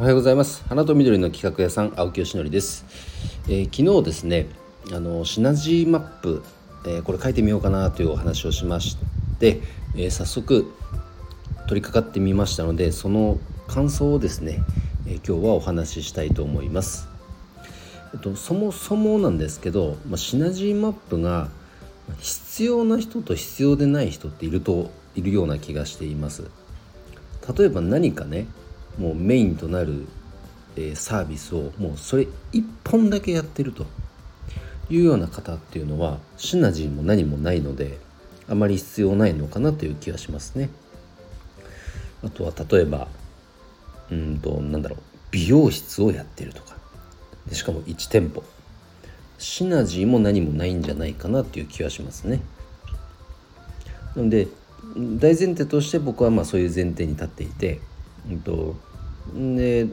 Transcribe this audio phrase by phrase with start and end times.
[0.00, 0.64] おはようございます。
[0.66, 2.86] 花と緑の企画屋さん青木よしのりです、
[3.50, 4.46] えー、昨日ですね
[4.94, 6.42] あのシナジーマップ、
[6.86, 8.96] えー、これ書いてみようかなというお話をしまし
[9.40, 9.60] て、
[9.94, 10.72] えー、早速
[11.68, 14.62] 取り掛かってみましたのでその感想をですね、
[15.06, 17.06] え今日はお話ししたいと思います、
[18.14, 21.50] えっと、そもそもなんですけど、まあ、シナジーマップが
[22.20, 26.44] 必要な人と必要でない人っているといるような気がしています。
[27.54, 28.46] 例えば何かね
[29.00, 30.06] もうメインとなる、
[30.76, 33.86] え、サービスをもうそれ1本だけやってると
[34.90, 37.98] いうような方っていうのはシナジーも何もないので
[38.46, 40.68] あまり必要ないのかなという気がしますね。
[42.22, 43.08] あとは例えば
[44.10, 44.98] うんとなんだろう
[45.30, 46.76] 美容室をやってるとか
[47.48, 48.42] でしかも1店舗
[49.38, 52.42] シナジーも何もないんじゃないかなっていう気はしますね。
[54.14, 54.48] なので
[54.96, 57.80] 大前提として僕はまあそういう前提に立っていて
[58.28, 58.76] うんと
[59.34, 59.86] で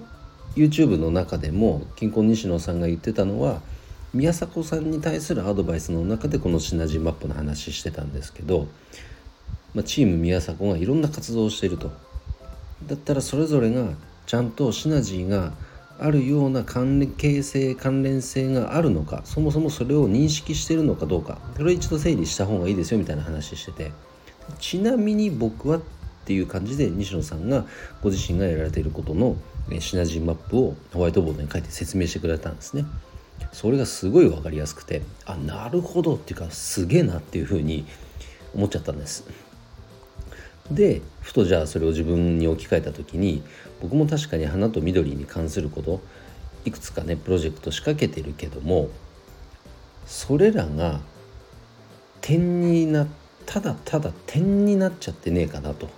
[0.55, 3.61] YouTube の中でも金婚西野さんが言ってたのは
[4.13, 8.67] 宮迫さんに対するアドバイスの中でこのシナジーマップの話してたんですけど、
[9.75, 11.91] まあ、チーム宮迫がいろんな活動をしていると。
[12.85, 13.93] だったらそれぞれが
[14.25, 15.53] ちゃんとシナジーが
[15.99, 23.91] あるような関係性関連性があるのかそもそもそれを認識してるのかどうかこれを一度整理した方がいいですよみたいな話してて。
[24.59, 25.81] ちなみに僕はっ
[26.27, 27.65] ていう感じで西野さんが
[28.03, 29.37] ご自身がやられていることの
[29.79, 32.85] シナジーマップをホワイトボードに書いて説明してくれたんですね。
[33.53, 37.85] それがすごい分かりやすくてあなるほどっていうかすげえなっていうふうに
[38.53, 39.25] 思っちゃったんです。
[40.69, 43.41] でふとじゃあそれを自分に置き換えた時に
[43.81, 46.01] 僕も確かに花と緑に関すること
[46.65, 48.89] いくつかねプロジェクト仕掛けてるけども
[50.05, 50.99] それらが
[52.19, 53.07] 点にな
[53.45, 55.89] ただただ点になっちゃってねえかなと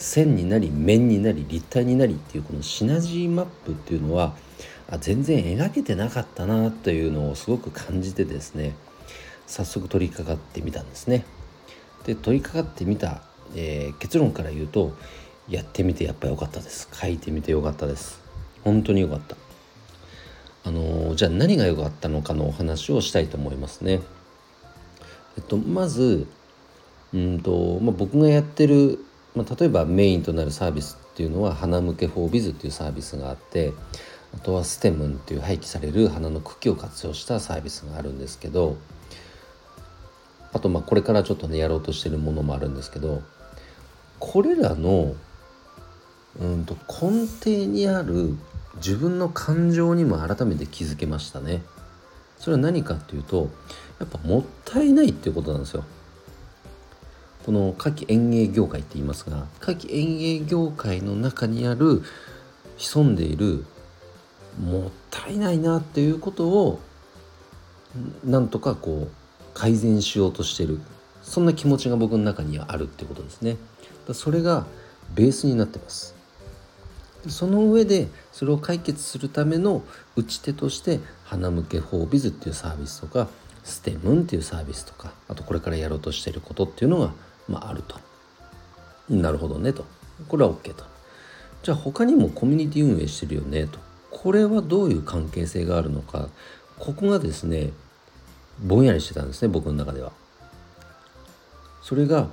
[0.00, 4.34] 線になり面になり立体になりっていうこのシナジーマップっていうのは
[4.88, 8.74] あ全然描けてなかったなというのをすごく感じてですね。
[9.46, 11.24] 早速取り掛かってみたんですね。
[12.06, 13.22] で取り掛かってみた、
[13.54, 14.96] えー、結論から言うと
[15.48, 16.88] やってみてやっぱ良かったです。
[16.92, 18.20] 書いてみて良かったです。
[18.64, 19.36] 本当に良かった。
[20.64, 24.00] あの、じゃあ何が良かったのかのお話をしたいと思いますね。
[25.36, 26.26] えっとまず
[27.12, 29.04] うんと、まあ、僕がやってる
[29.34, 33.72] まあ、例えばメインとなるサービスっていうのは花向けフォービズっていうサービスがあって
[34.34, 38.76] あとはステムンっていう廃棄される花の茎を活用したサービスがあるんですけど
[40.52, 43.22] あとまあこれからちょっとねやろうとしてるものもあるんですけど
[44.18, 45.14] これらの
[46.40, 48.36] うんと根底にある
[48.76, 51.62] 自分の感情にも改めて気づけましたね。
[52.38, 53.50] それは何かっていうと
[53.98, 55.84] やっぱもったいないっていうことなんですよ。
[57.44, 62.02] この夏季園芸業界って言いますが夏季園芸業界の中にある
[62.76, 63.64] 潜んでいる
[64.60, 66.80] もったいないなっていうことを
[68.24, 69.20] なんとかこう
[69.54, 70.80] 改善しようとしてる。
[71.22, 73.56] そんな気持ちが僕の中にはあるってことですね。
[74.12, 74.66] それが
[75.14, 76.14] ベースになってます。
[77.28, 79.82] その上でそれを解決するための
[80.16, 83.28] 打ち手として花向けフォービズっていうサービスとか
[83.62, 87.12] ステムンっていうサービスとかあとこれからやろうとしていることっていうのが
[87.50, 87.98] まあ、あると。
[89.10, 89.84] なるほどねと。
[90.28, 90.84] これは OK と。
[91.62, 93.78] じゃあ他にもコミュニティ運営してるよねと。
[94.10, 96.28] これはどういう関係性があるのか。
[96.78, 97.72] ここがですね、
[98.62, 100.12] ぼんやりしてたんですね、僕の中では。
[101.82, 102.28] それが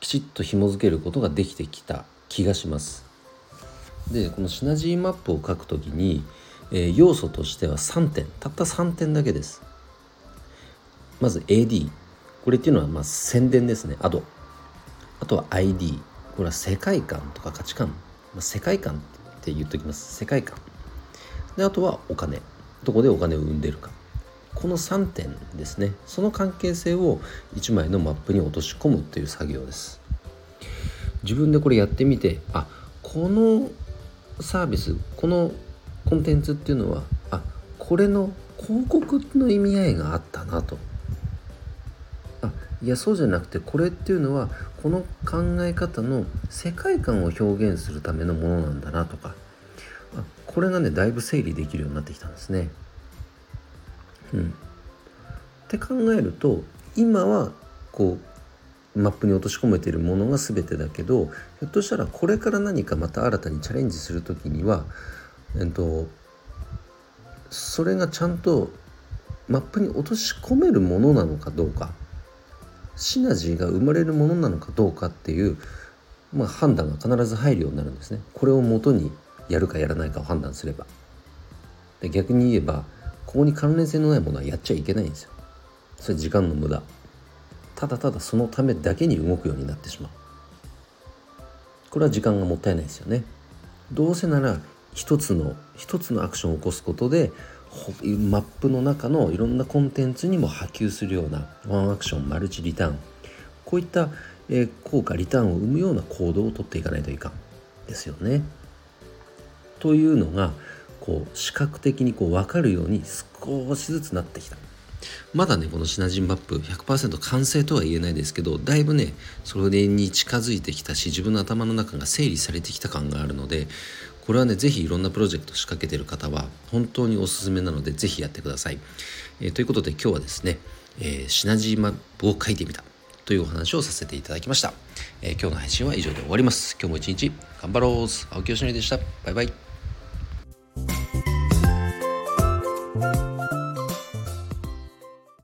[0.00, 3.04] きちっと紐付けることができてきた気がします。
[4.10, 6.24] で、このシナジーマップを書くときに、
[6.70, 9.62] えー、要素としては3点、たった3点だけです。
[11.20, 11.90] まず AD。
[12.44, 13.96] これっていうのはま宣伝ですね。
[14.00, 14.22] アド。
[15.20, 16.00] あとは ID
[16.36, 17.92] これは世界観とか価値観。
[18.38, 18.98] 世界観っ
[19.42, 20.14] て言っときます。
[20.14, 20.56] 世界観。
[21.56, 22.40] であとはお金。
[22.84, 23.90] どこでお金を生んでるか。
[24.54, 25.92] この3点ですね。
[26.06, 27.20] その関係性を
[27.56, 30.00] 1枚のマップに落とし込むっていう作業です。
[31.24, 32.68] 自分でこれやってみてあ
[33.02, 33.68] この
[34.40, 35.50] サービスこの
[36.04, 37.42] コンテンツっていうのはあ
[37.78, 40.78] これの広告の意味合いがあったなと。
[42.82, 44.48] いやそうじゃなくてこれっていうのは
[44.82, 49.34] この考え方の世界観を表現するためのものなんだなとか。
[50.48, 52.70] これがねだいぶ整理できるようになってきたんですね。
[54.32, 56.62] うん、って考えると
[56.96, 57.52] 今は
[57.92, 58.18] こ
[58.96, 64.84] うマップに落とし込めているものが全てだけどひょっとしたらこれから何かまた新たにチャレンジする時には、
[65.56, 66.08] えっと、
[67.50, 68.70] それがちゃんと
[69.48, 71.92] マップに落とし込めるものなのかどうか。
[72.98, 75.56] シナジーが生まれるものなのかどうかっていう、
[76.34, 78.20] まあ、判断が必ず入るようになるんですね。
[78.34, 79.12] これをもとに
[79.48, 80.84] やるかやらないかを判断すれば。
[82.00, 82.84] で逆に言えば
[83.26, 85.30] ここに関連性のないものはやっちゃいけないんですよ。
[85.98, 86.82] それ時間の無駄。
[87.76, 90.10] ただただそのためだけに動くようになってしまう。
[91.90, 93.24] これは時間がもったいないですよね。
[93.92, 94.60] どうせなら
[94.92, 97.30] 一つの一つのアクションを起こすことで
[98.02, 102.98] マップの中のいろんなコンテンツにも波及するようなワンアクションマルチリターン
[103.64, 104.08] こういった、
[104.48, 107.32] えー、効果リターンを生むような行動をとっていかないといかん
[107.86, 108.42] ですよね。
[109.78, 110.52] というのが
[111.00, 113.02] こう視覚的にこう分かるように
[113.40, 114.56] 少しずつなってきた。
[115.32, 119.12] まだねこのシナジーマップ100%完成とは言えないですけどだいぶね
[119.44, 123.68] それに近づいてきたし自分の頭の中が整理されてきた感があるので
[124.28, 128.78] これはねぜひいろんなプロジェクト仕掛けてる方は本当におすすめなので是非やってください。
[129.40, 130.58] えー、ということで今日はですね、
[131.00, 132.84] えー、シナジーマップを書いてみた
[133.24, 134.74] というお話をさせていただきました。
[135.22, 136.76] えー、今日の配信は以上で終わります。
[136.78, 137.32] 今日も一日
[137.62, 138.98] 頑張ろう青木よしのりでした。
[139.24, 139.67] バイバイ。